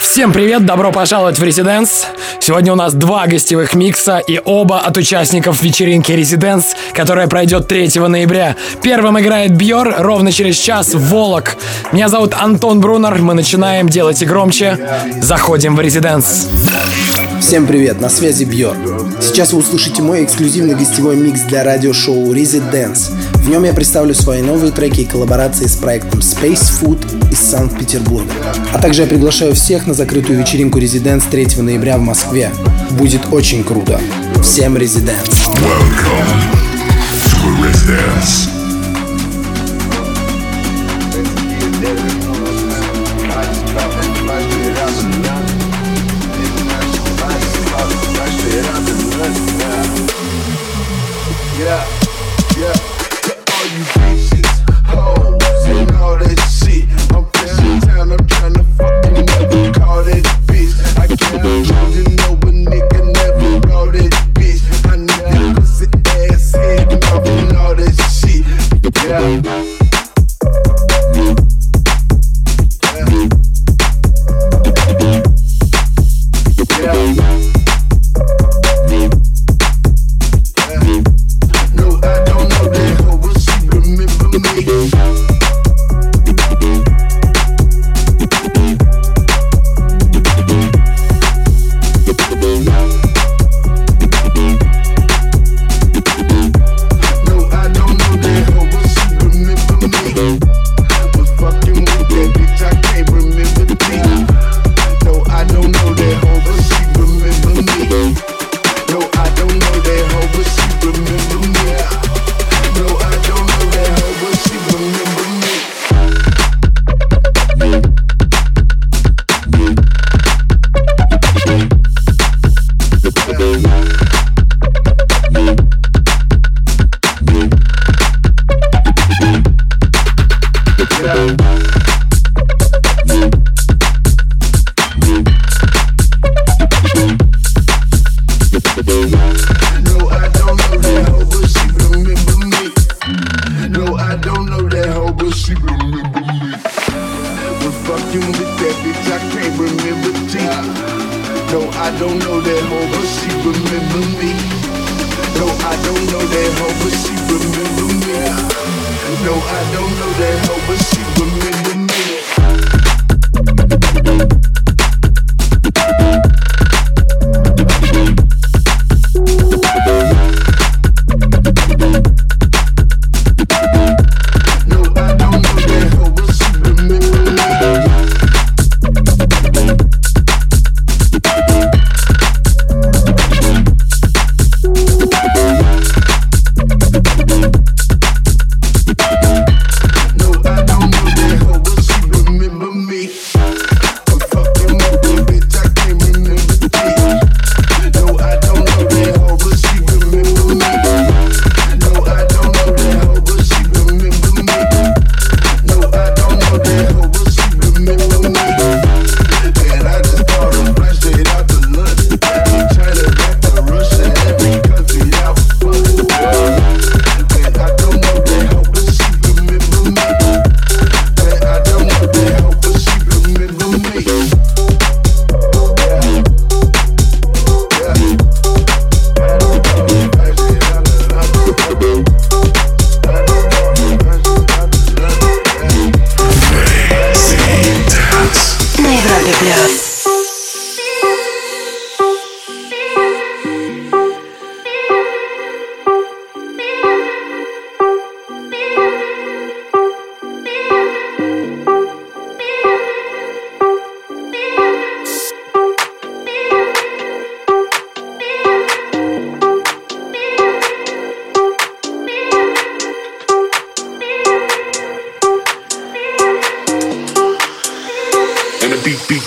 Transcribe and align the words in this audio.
Всем 0.00 0.32
привет, 0.32 0.64
добро 0.64 0.92
пожаловать 0.92 1.38
в 1.38 1.42
Резиденс. 1.42 2.06
Сегодня 2.40 2.72
у 2.72 2.76
нас 2.76 2.94
два 2.94 3.26
гостевых 3.26 3.74
микса 3.74 4.18
и 4.18 4.40
оба 4.44 4.80
от 4.80 4.96
участников 4.96 5.62
вечеринки 5.62 6.12
Резиденс, 6.12 6.74
которая 6.92 7.26
пройдет 7.26 7.66
3 7.66 7.98
ноября. 8.08 8.56
Первым 8.82 9.18
играет 9.18 9.56
Бьор, 9.56 9.94
ровно 9.98 10.30
через 10.30 10.56
час 10.56 10.94
Волок. 10.94 11.56
Меня 11.92 12.08
зовут 12.08 12.32
Антон 12.34 12.80
Брунер, 12.80 13.18
мы 13.18 13.34
начинаем, 13.34 13.88
делайте 13.88 14.24
громче. 14.24 14.78
Заходим 15.20 15.74
в 15.74 15.80
Резиденс. 15.80 16.48
Всем 17.40 17.66
привет, 17.66 18.00
на 18.00 18.08
связи 18.08 18.44
Бьор. 18.44 18.76
Сейчас 19.20 19.52
вы 19.52 19.60
услышите 19.60 20.02
мой 20.02 20.24
эксклюзивный 20.24 20.74
гостевой 20.74 21.16
микс 21.16 21.40
для 21.42 21.64
радиошоу 21.64 22.32
Residence. 22.32 23.12
В 23.48 23.50
нем 23.50 23.64
я 23.64 23.72
представлю 23.72 24.12
свои 24.12 24.42
новые 24.42 24.72
треки 24.72 25.00
и 25.00 25.04
коллаборации 25.06 25.64
с 25.64 25.74
проектом 25.74 26.20
Space 26.20 26.70
Food 26.82 27.32
из 27.32 27.38
Санкт-Петербурга. 27.38 28.30
А 28.74 28.78
также 28.78 29.00
я 29.00 29.08
приглашаю 29.08 29.54
всех 29.54 29.86
на 29.86 29.94
закрытую 29.94 30.38
вечеринку 30.38 30.78
Residence 30.78 31.22
3 31.30 31.62
ноября 31.62 31.96
в 31.96 32.02
Москве. 32.02 32.50
Будет 32.90 33.22
очень 33.32 33.64
круто. 33.64 33.98
Всем 34.42 34.76
Residence. 34.76 35.48
Welcome 35.48 36.42
to 37.40 37.64
Residence. 37.64 38.57
Yeah. 69.08 69.57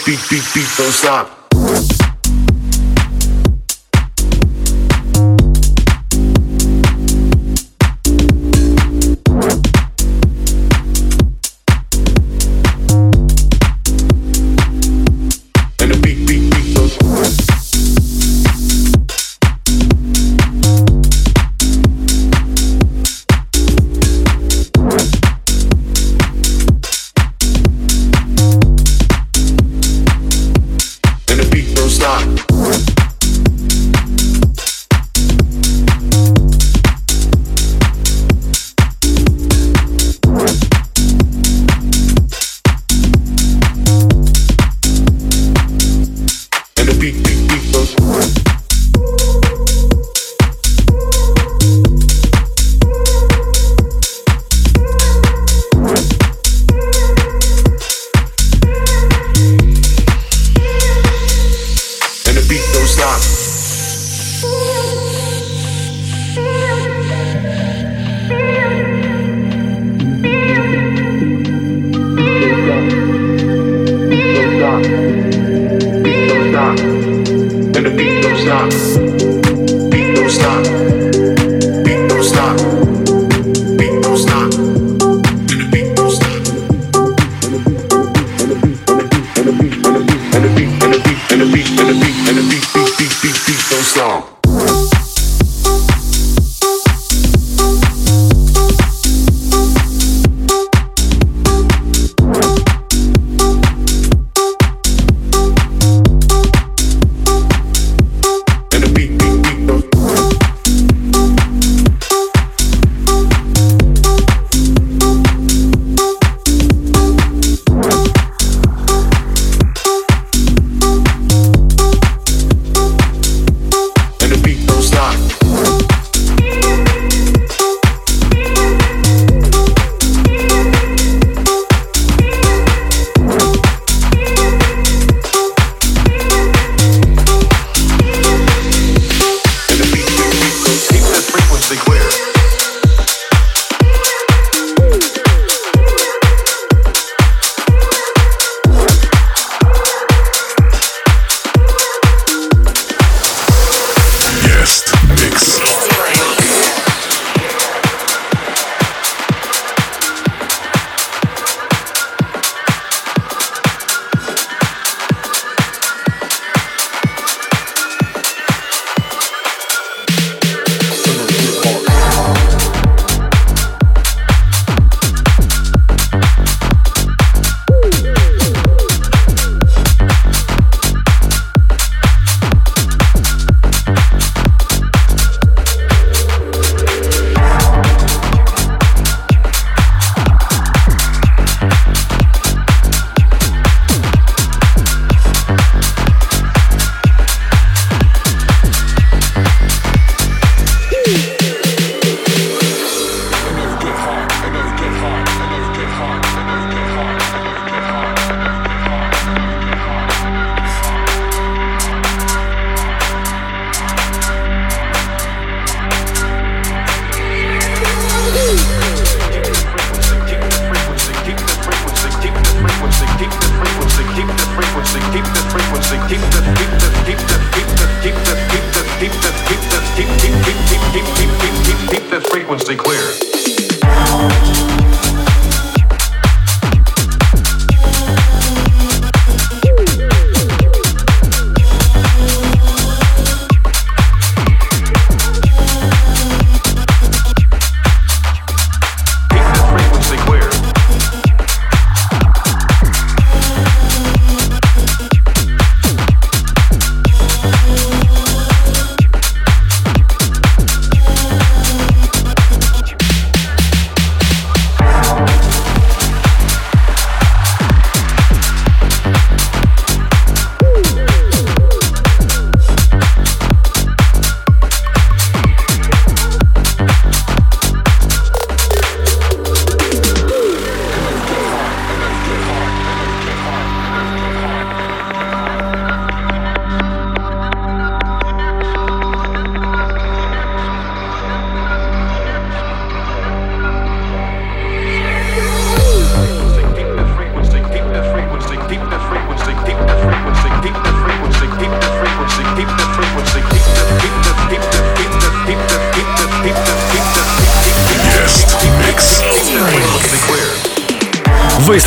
Beat, 0.06 0.20
beat, 0.30 0.44
beat 0.54 0.70
don't 0.78 0.92
stop. 0.92 1.41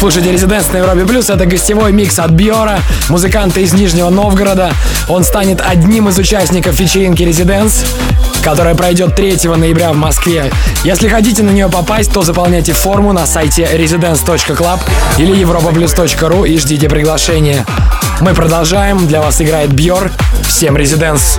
Слушаете 0.04 0.32
Резиденс 0.32 0.70
на 0.70 0.76
Европе 0.76 1.06
Плюс. 1.06 1.30
Это 1.30 1.46
гостевой 1.46 1.90
микс 1.90 2.18
от 2.18 2.30
Биора, 2.30 2.80
музыканта 3.08 3.60
из 3.60 3.72
Нижнего 3.72 4.10
Новгорода. 4.10 4.74
Он 5.08 5.24
станет 5.24 5.62
одним 5.62 6.10
из 6.10 6.18
участников 6.18 6.78
вечеринки 6.78 7.22
Резиденс, 7.22 7.86
которая 8.42 8.74
пройдет 8.74 9.16
3 9.16 9.38
ноября 9.56 9.94
в 9.94 9.96
Москве. 9.96 10.52
Если 10.84 11.08
хотите 11.08 11.42
на 11.42 11.48
нее 11.48 11.70
попасть, 11.70 12.12
то 12.12 12.20
заполняйте 12.20 12.74
форму 12.74 13.14
на 13.14 13.24
сайте 13.24 13.62
residence.club 13.62 14.78
или 15.16 15.42
europaplus.ru 15.42 16.46
и 16.46 16.58
ждите 16.58 16.90
приглашения. 16.90 17.64
Мы 18.20 18.34
продолжаем. 18.34 19.06
Для 19.06 19.22
вас 19.22 19.40
играет 19.40 19.72
Бьор. 19.72 20.10
Всем 20.46 20.76
Резиденс. 20.76 21.38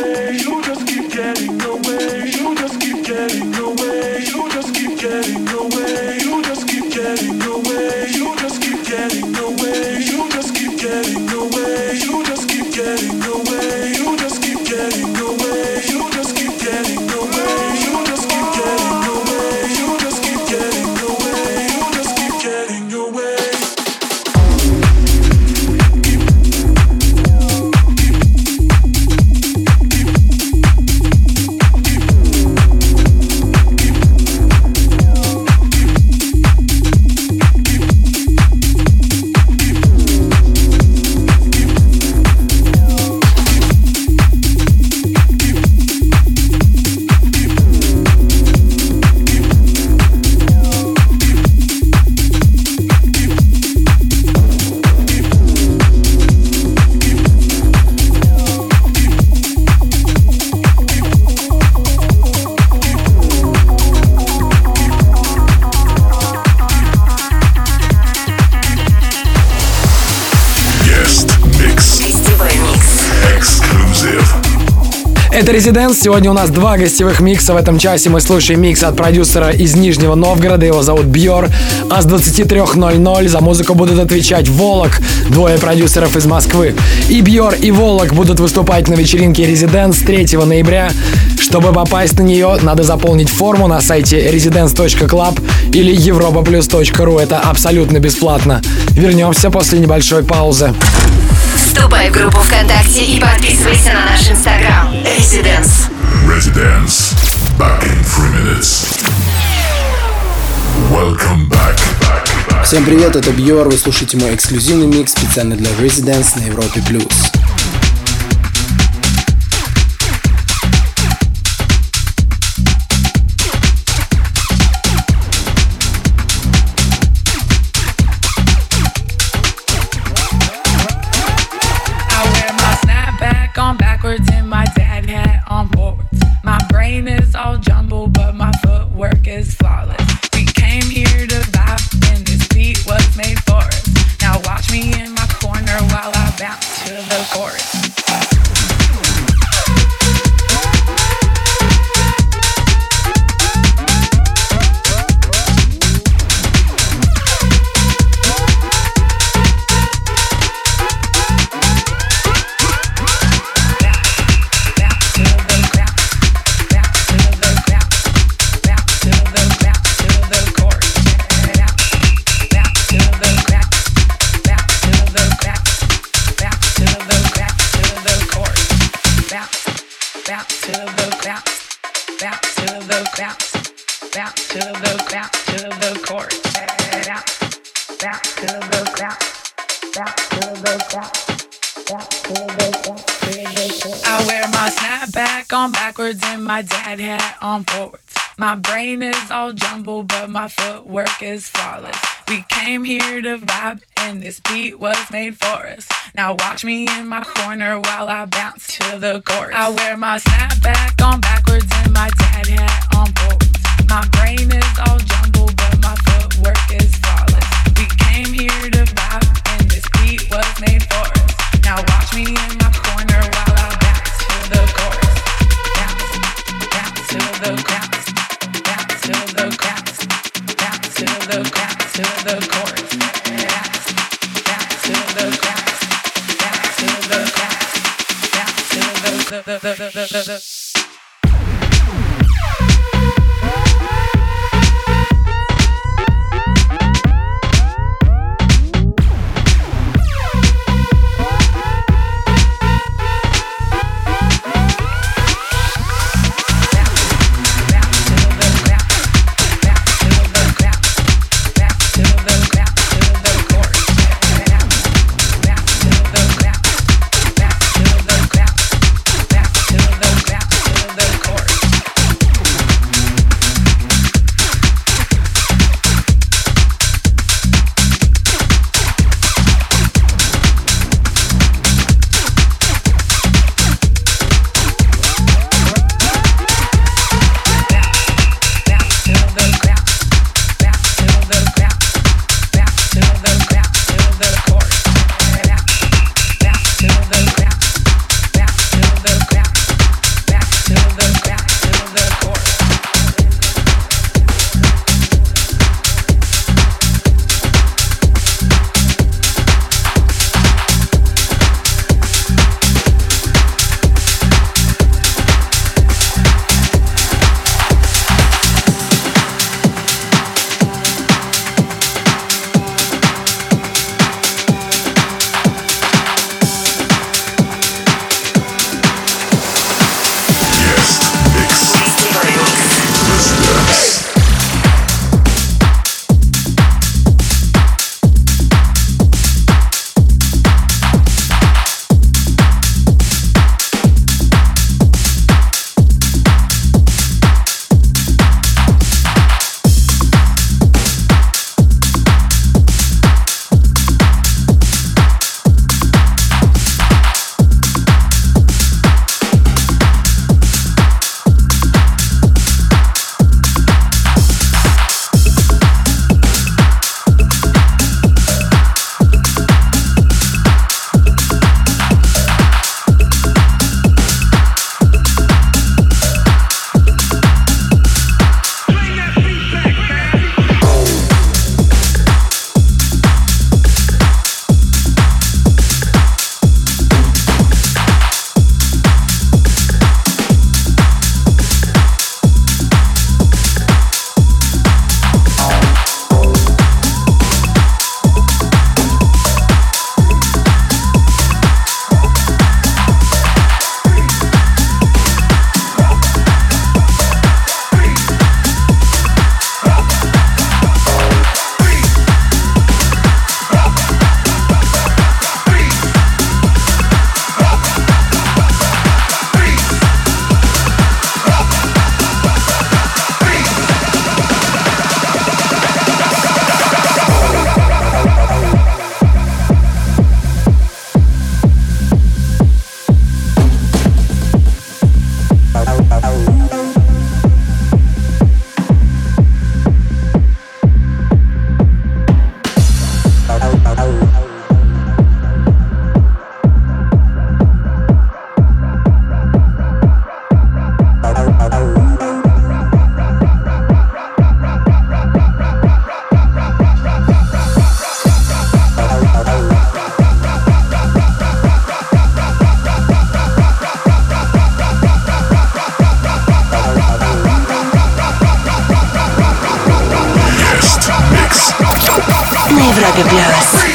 away. 0.00 0.36
You 0.36 0.62
just 0.62 0.86
keep 0.86 1.12
getting 1.12 1.60
away. 1.62 2.30
You 2.30 2.54
just 2.56 2.80
keep 2.80 3.04
getting 3.04 3.54
away. 3.54 3.87
Резиденс. 75.58 76.00
Сегодня 76.00 76.30
у 76.30 76.34
нас 76.34 76.50
два 76.50 76.78
гостевых 76.78 77.18
микса. 77.18 77.52
В 77.52 77.56
этом 77.56 77.80
часе 77.80 78.10
мы 78.10 78.20
слушаем 78.20 78.60
микс 78.60 78.84
от 78.84 78.96
продюсера 78.96 79.50
из 79.50 79.74
Нижнего 79.74 80.14
Новгорода. 80.14 80.64
Его 80.64 80.84
зовут 80.84 81.06
Бьор. 81.06 81.48
А 81.90 82.00
с 82.00 82.06
23.00 82.06 83.26
за 83.26 83.40
музыку 83.40 83.74
будут 83.74 83.98
отвечать 83.98 84.48
Волок, 84.48 85.00
двое 85.30 85.58
продюсеров 85.58 86.16
из 86.16 86.26
Москвы. 86.26 86.76
И 87.08 87.20
Бьор, 87.22 87.54
и 87.54 87.72
Волок 87.72 88.14
будут 88.14 88.38
выступать 88.38 88.86
на 88.86 88.94
вечеринке 88.94 89.46
Резиденс 89.46 89.98
3 89.98 90.36
ноября. 90.36 90.92
Чтобы 91.40 91.72
попасть 91.72 92.16
на 92.20 92.22
нее, 92.22 92.56
надо 92.62 92.84
заполнить 92.84 93.28
форму 93.28 93.66
на 93.66 93.80
сайте 93.80 94.30
residence.club 94.30 95.40
или 95.74 95.92
europaplus.ru. 95.92 97.20
Это 97.20 97.40
абсолютно 97.40 97.98
бесплатно. 97.98 98.62
Вернемся 98.90 99.50
после 99.50 99.80
небольшой 99.80 100.22
паузы. 100.22 100.72
Вступай 101.78 102.10
в 102.10 102.12
группу 102.12 102.38
ВКонтакте 102.38 103.04
и 103.04 103.20
подписывайся 103.20 103.92
на 103.92 104.06
наш 104.06 104.28
инстаграм. 104.28 104.92
Residence. 104.94 105.88
Residence. 106.26 107.14
Back 107.56 107.84
in 107.84 108.02
three 108.02 108.32
minutes. 108.32 108.98
Welcome 110.90 111.48
back. 111.48 111.78
Всем 112.64 112.84
привет, 112.84 113.14
это 113.14 113.30
Бьор, 113.30 113.68
вы 113.68 113.78
слушаете 113.78 114.16
мой 114.16 114.34
эксклюзивный 114.34 114.86
микс 114.86 115.12
специально 115.12 115.54
для 115.54 115.70
Residence 115.74 116.36
на 116.36 116.46
Европе+. 116.46 116.82
плюс. 116.82 117.04
My 188.00 188.06
snapback 194.70 195.52
on 195.52 195.72
backwards 195.72 196.20
and 196.22 196.44
my 196.44 196.62
dad 196.62 197.00
hat 197.00 197.38
on 197.42 197.64
forwards. 197.64 198.14
My 198.36 198.54
brain 198.54 199.02
is 199.02 199.30
all 199.32 199.52
jumbled, 199.52 200.06
but 200.06 200.30
my 200.30 200.46
footwork 200.46 201.20
is 201.22 201.48
flawless. 201.48 201.96
We 202.28 202.44
came 202.48 202.84
here 202.84 203.20
to 203.20 203.38
vibe, 203.38 203.82
and 203.96 204.22
this 204.22 204.38
beat 204.40 204.78
was 204.78 204.96
made 205.10 205.36
for 205.36 205.66
us. 205.66 205.88
Now 206.14 206.36
watch 206.38 206.64
me 206.64 206.86
in 206.86 207.08
my 207.08 207.24
corner 207.24 207.80
while 207.80 208.08
I 208.08 208.26
bounce 208.26 208.78
to 208.78 208.98
the 208.98 209.22
chorus. 209.22 209.56
I 209.56 209.70
wear 209.70 209.96
my 209.96 210.18
snapback 210.18 211.04
on 211.04 211.20
backwards 211.20 211.66
and 211.72 211.92
my 211.92 212.10
dad 212.10 212.46
hat 212.46 212.86
on 212.94 213.12
forwards. 213.14 213.58
My 213.88 214.06
brain 214.12 214.52
is 214.52 214.78
all 214.86 214.98
jumbled, 214.98 215.56
but 215.56 215.80
my 215.80 215.96
footwork 215.96 216.80
is 216.80 216.94
flawless. 216.94 217.17
The 239.48 239.58
the 239.60 239.74
the 239.74 240.06
the 240.12 240.22
the. 240.26 240.67
Европе 472.77 473.03
плюс. 473.03 473.66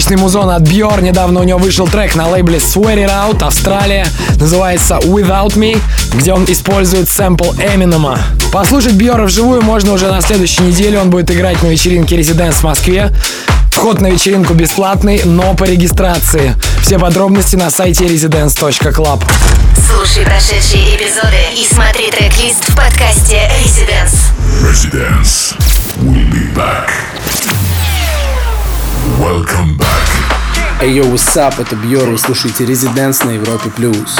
Отличный 0.00 0.16
музон 0.16 0.48
от 0.48 0.62
Бьор. 0.62 1.02
Недавно 1.02 1.40
у 1.40 1.42
него 1.42 1.58
вышел 1.58 1.86
трек 1.86 2.14
на 2.14 2.26
лейбле 2.26 2.56
Swear 2.56 3.04
It 3.04 3.10
Out, 3.10 3.44
Австралия. 3.44 4.06
Называется 4.36 4.94
Without 4.94 5.58
Me, 5.58 5.78
где 6.14 6.32
он 6.32 6.46
использует 6.46 7.10
сэмпл 7.10 7.52
Эминема. 7.58 8.18
Послушать 8.50 8.94
Бьора 8.94 9.24
вживую 9.24 9.60
можно 9.60 9.92
уже 9.92 10.10
на 10.10 10.22
следующей 10.22 10.62
неделе. 10.62 10.98
Он 10.98 11.10
будет 11.10 11.30
играть 11.30 11.62
на 11.62 11.66
вечеринке 11.66 12.16
Резиденс 12.16 12.54
в 12.54 12.62
Москве. 12.62 13.12
Вход 13.72 14.00
на 14.00 14.06
вечеринку 14.06 14.54
бесплатный, 14.54 15.20
но 15.26 15.52
по 15.52 15.64
регистрации. 15.64 16.54
Все 16.80 16.98
подробности 16.98 17.56
на 17.56 17.68
сайте 17.68 18.06
residence.club. 18.06 19.22
Слушай 19.86 20.24
прошедшие 20.24 20.96
эпизоды 20.96 21.36
и 21.54 21.66
смотри 21.70 22.10
трек-лист 22.10 22.70
в 22.70 22.74
подкасте 22.74 23.50
Residence. 23.62 24.16
Residence. 24.62 25.54
We'll 25.98 26.26
be 26.32 26.54
back. 26.54 26.88
Welcome 29.20 29.76
back. 29.76 30.80
Эй, 30.80 30.88
hey, 30.88 30.96
yo, 30.96 31.12
what's 31.12 31.36
up? 31.36 31.60
Это 31.60 31.76
Бьор, 31.76 32.08
вы 32.08 32.16
слушаете 32.16 32.64
Резиденс 32.64 33.22
на 33.22 33.32
Европе+. 33.32 33.68
плюс. 33.68 34.16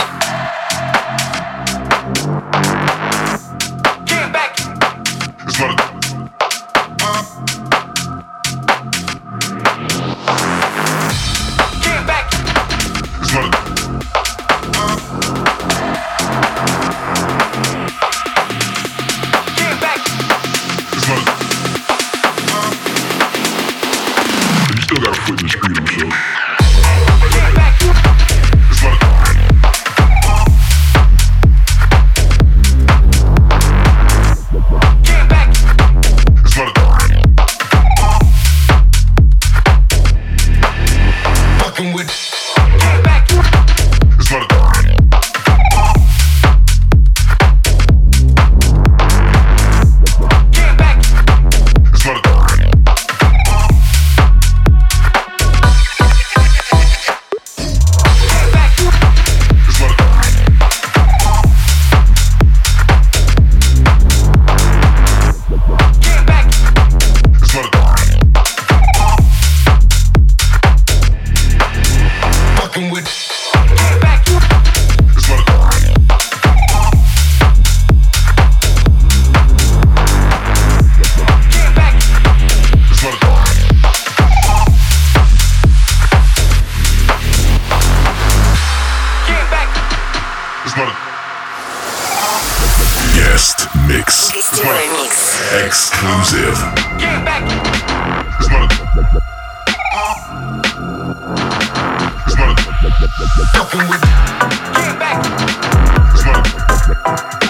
Guest 93.17 93.67
mix. 93.89 94.31
Exclusive. 95.67 96.55
Get 96.97 97.25
back. 97.25 97.43
It's 98.39 98.49
not 98.51 98.71
It's 102.25 102.37
not 102.37 102.61
Fucking 103.53 103.89
with. 103.89 104.01
Get 104.77 104.99
back. 105.01 105.19
It's 106.15 106.25
not 106.25 107.50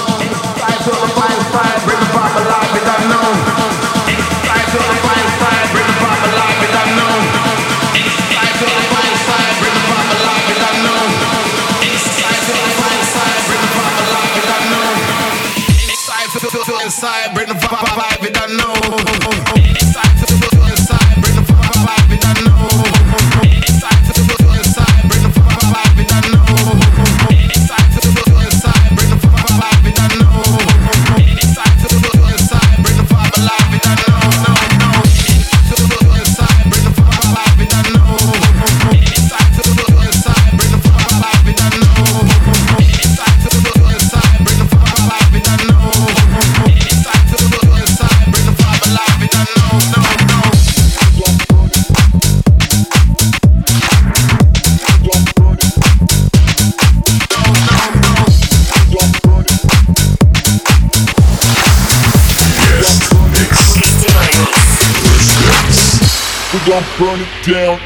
gon' 66.65 66.83
burn 66.99 67.19
it 67.19 67.51
down, 67.51 67.79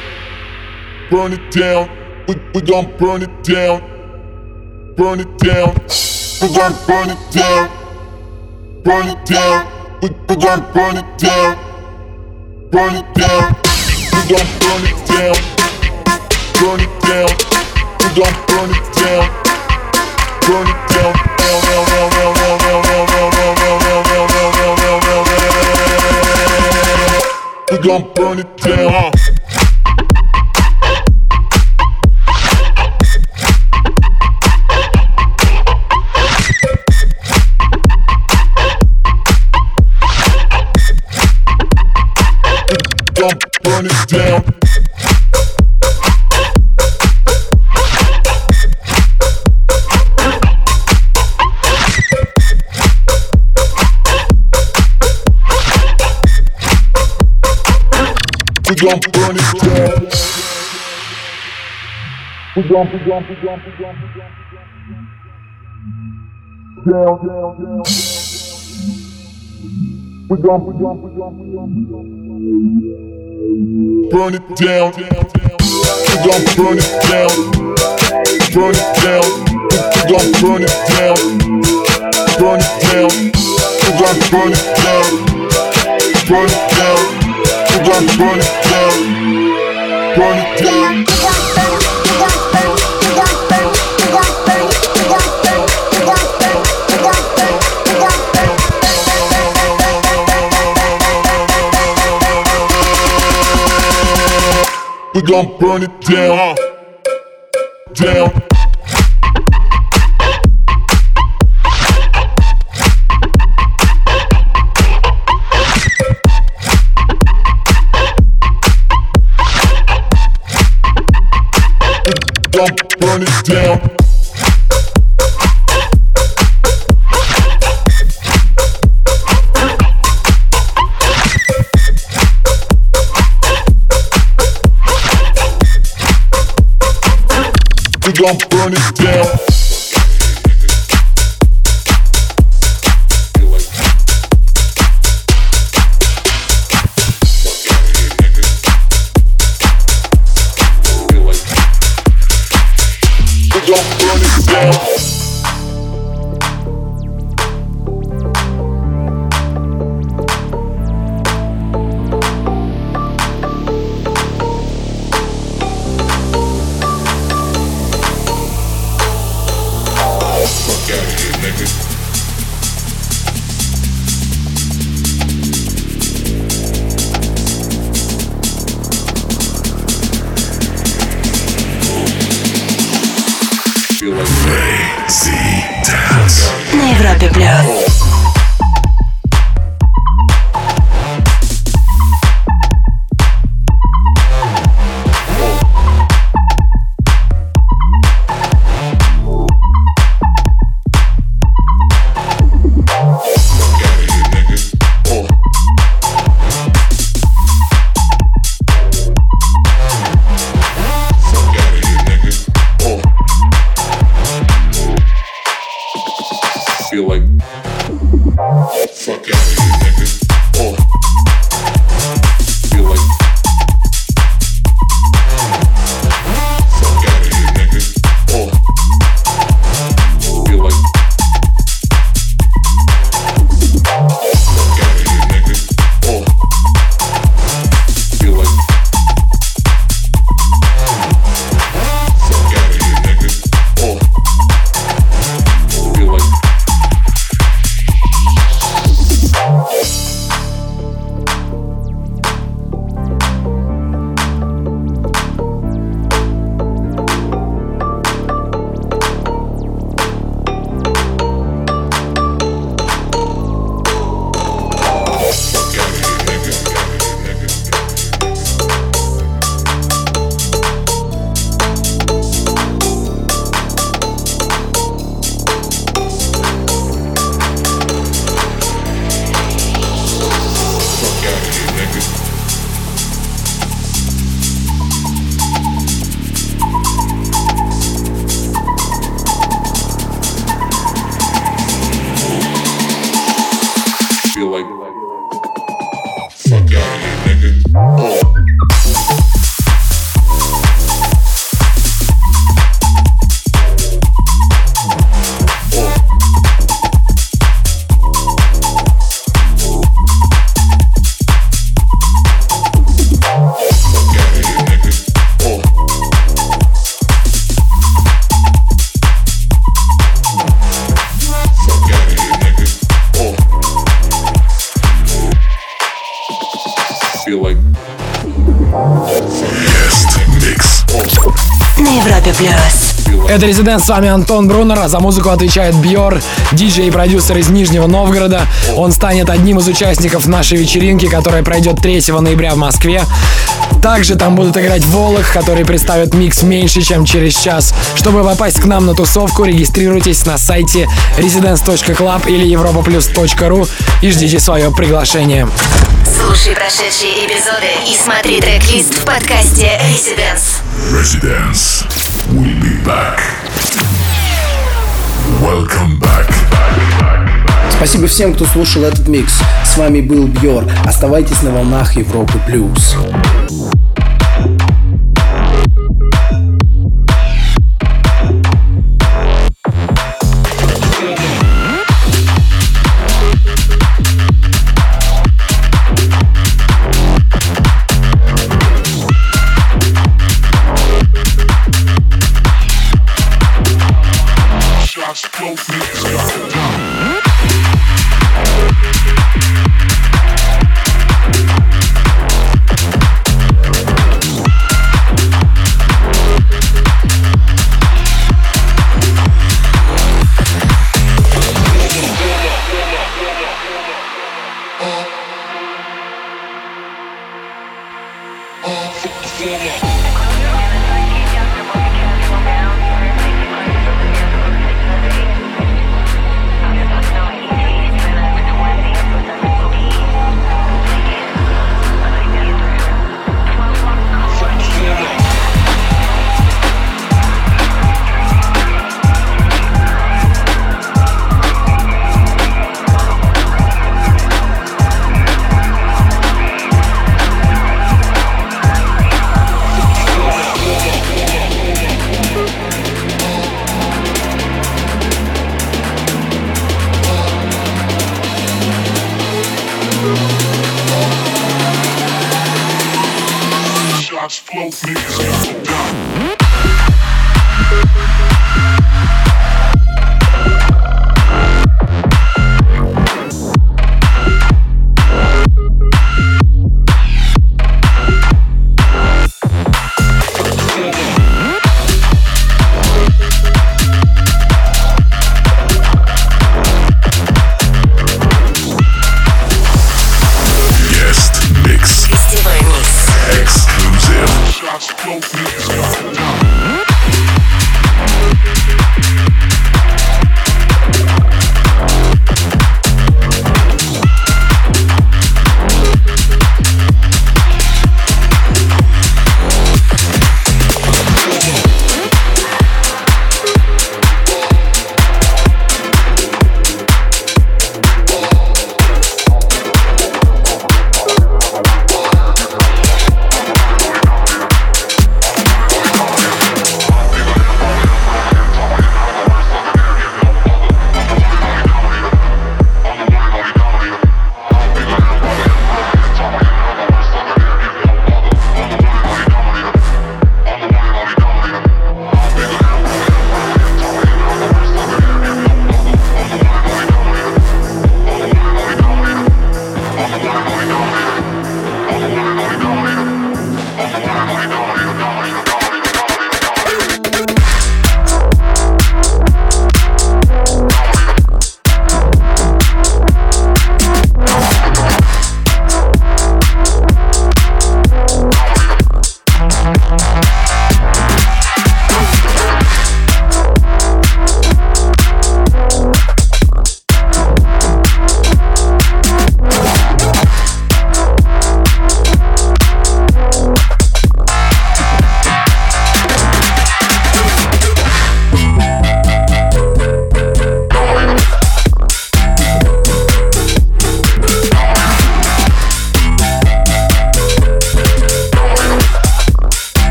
burn 1.09 1.33
it 1.33 1.51
down. 1.51 1.89
We 2.27 2.35
we 2.53 2.61
gon' 2.61 2.97
burn 2.97 3.21
it 3.21 3.43
down, 3.43 3.79
burn 4.97 5.19
it 5.21 5.37
down. 5.37 5.73
We 6.41 6.47
gon' 6.53 6.75
burn 6.85 7.09
it 7.09 7.31
down, 7.31 7.69
burn 8.83 9.07
it 9.07 9.25
down. 9.25 9.99
We 10.01 10.09
we 10.27 10.35
gon' 10.35 10.73
burn 10.73 10.97
it 10.97 11.17
down, 11.17 11.55
burn 12.71 12.95
it 12.95 13.13
down. 13.13 13.55
We 14.13 14.21
gon' 14.31 14.49
burn 14.59 14.83
it 14.91 14.99
down, 15.07 15.35
burn 16.59 16.79
it 16.81 16.93
down. 17.07 17.31
We 18.01 18.07
gon' 18.19 18.35
burn 18.49 18.71
it 18.71 18.87
down, 18.99 19.25
burn 20.47 20.67
it 20.67 20.89
down. 20.89 21.24
We 27.75 27.81
gon' 27.81 28.09
burn 28.13 28.39
it 28.39 28.55
down. 28.55 29.11
Gon' 43.15 43.39
burn 43.61 43.85
it 43.87 44.07
down. 44.07 44.64
We 58.75 58.81
gon' 58.81 58.99
burn 58.99 59.37
it 59.37 59.47
down. 59.63 60.03
We 62.57 62.61
gon' 62.63 62.91
we 62.91 62.99
gon' 62.99 63.23
we 63.23 63.35
gon' 63.35 63.59
we 63.63 63.71
gon' 63.79 63.95
we 64.01 64.07
gon' 64.11 64.35
down 66.85 67.13
down 67.25 67.51
down. 67.55 67.83
We 70.27 70.35
gon' 70.41 70.61
we 70.65 70.73
gon' 70.73 70.97
we 71.01 71.09
gon' 71.15 71.35
we 71.39 71.45
gon' 71.55 71.71
we 71.73 71.83
gon' 71.89 72.09
burn 74.11 74.33
it 74.35 74.43
down. 74.57 74.91
We 74.91 75.03
gon' 76.25 76.43
burn 76.57 76.75
it 76.77 76.91
down. 77.07 77.31
Burn 78.51 78.75
it 78.75 78.87
down. 79.05 79.27
We 79.95 80.01
gon' 80.11 80.29
burn 80.41 80.63
it 80.67 80.75
down. 80.91 81.19
Burn 82.39 82.59
it 82.59 82.71
down. 82.83 83.11
We 83.83 83.89
gon' 84.01 84.19
burn 84.31 84.51
it 84.51 84.67
down. 84.83 85.11
Burn 86.27 86.49
it 86.49 86.63
down. 86.75 87.24
Gon' 87.75 88.07
burn 88.17 88.39
it 88.39 88.63
down. 88.63 88.97
Burn 90.15 90.37
it 90.39 90.63
down. 90.63 91.05
We 105.13 105.21
gon' 105.21 105.57
burn 105.59 105.83
it 105.83 106.01
down. 106.01 106.55
Down. 107.93 108.54
Down. 123.45 123.79
We 138.05 138.13
gon' 138.13 138.37
burn 138.49 138.73
it 138.73 138.95
down. 138.95 139.54
Feel 184.05 184.13
like 184.13 184.27
На 186.75 186.91
Европе 186.91 187.27
плюс. 187.33 187.94
Это 333.35 333.47
Резидент, 333.47 333.83
с 333.83 333.89
вами 333.89 334.07
Антон 334.07 334.47
Брунер, 334.47 334.79
а 334.79 334.87
за 334.87 335.01
музыку 335.01 335.27
отвечает 335.27 335.75
Бьор, 335.75 336.21
диджей 336.53 336.87
и 336.87 336.91
продюсер 336.91 337.35
из 337.37 337.49
Нижнего 337.49 337.85
Новгорода. 337.85 338.47
Он 338.77 338.93
станет 338.93 339.29
одним 339.29 339.59
из 339.59 339.67
участников 339.67 340.25
нашей 340.25 340.57
вечеринки, 340.57 341.09
которая 341.09 341.43
пройдет 341.43 341.81
3 341.81 342.01
ноября 342.21 342.53
в 342.53 342.57
Москве. 342.57 343.03
Также 343.81 344.15
там 344.15 344.37
будут 344.37 344.55
играть 344.55 344.85
Волох, 344.85 345.33
который 345.33 345.65
представит 345.65 346.13
микс 346.13 346.43
меньше, 346.43 346.81
чем 346.81 347.03
через 347.03 347.35
час. 347.37 347.73
Чтобы 347.95 348.23
попасть 348.23 348.61
к 348.61 348.63
нам 348.63 348.85
на 348.85 348.93
тусовку, 348.93 349.43
регистрируйтесь 349.43 350.25
на 350.25 350.37
сайте 350.37 350.87
residence.club 351.17 352.29
или 352.29 352.49
europaplus.ru 352.55 353.67
и 354.01 354.11
ждите 354.11 354.39
свое 354.39 354.71
приглашение. 354.71 355.45
Слушай 356.05 356.55
прошедшие 356.55 357.25
эпизоды 357.25 357.67
и 357.85 357.97
смотри 358.01 358.39
трек-лист 358.39 358.93
в 358.93 359.03
подкасте 359.03 359.77
Residence. 359.91 360.61
Residence. 360.93 361.83
Back. 362.85 363.19
Welcome 365.41 365.99
back. 365.99 366.31
Спасибо 367.71 368.05
всем, 368.05 368.35
кто 368.35 368.45
слушал 368.45 368.83
этот 368.83 369.07
микс. 369.07 369.39
С 369.63 369.75
вами 369.75 370.01
был 370.01 370.27
Бьор. 370.27 370.65
Оставайтесь 370.85 371.41
на 371.41 371.49
волнах 371.49 371.95
Европы 371.95 372.39
Плюс. 372.45 372.95
Smoke 464.55 464.87
me, 464.87 464.95
stop. 464.95 465.63
down. 465.65 466.44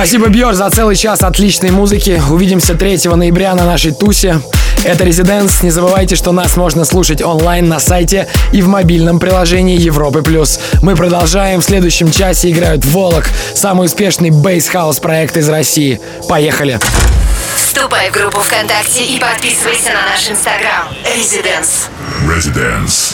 Спасибо, 0.00 0.28
Бьор, 0.28 0.54
за 0.54 0.70
целый 0.70 0.96
час 0.96 1.22
отличной 1.22 1.72
музыки. 1.72 2.22
Увидимся 2.30 2.74
3 2.74 3.00
ноября 3.16 3.54
на 3.54 3.66
нашей 3.66 3.92
тусе. 3.92 4.40
Это 4.82 5.04
Residence. 5.04 5.62
Не 5.62 5.68
забывайте, 5.68 6.16
что 6.16 6.32
нас 6.32 6.56
можно 6.56 6.86
слушать 6.86 7.20
онлайн 7.20 7.68
на 7.68 7.80
сайте 7.80 8.26
и 8.50 8.62
в 8.62 8.66
мобильном 8.66 9.20
приложении 9.20 9.78
Европы+. 9.78 10.22
плюс. 10.22 10.58
Мы 10.80 10.96
продолжаем. 10.96 11.60
В 11.60 11.64
следующем 11.64 12.10
часе 12.10 12.50
играют 12.50 12.82
Волок, 12.86 13.28
самый 13.54 13.84
успешный 13.84 14.30
bass 14.30 14.61
house 14.61 15.00
проект 15.00 15.36
из 15.36 15.50
России. 15.50 16.00
Поехали! 16.30 16.80
Вступай 17.54 18.08
в 18.08 18.14
группу 18.14 18.40
ВКонтакте 18.40 19.04
и 19.04 19.20
подписывайся 19.20 19.90
на 19.90 20.12
наш 20.12 20.30
инстаграм. 20.30 20.88
Residence. 21.14 21.90
Residence. 22.26 23.09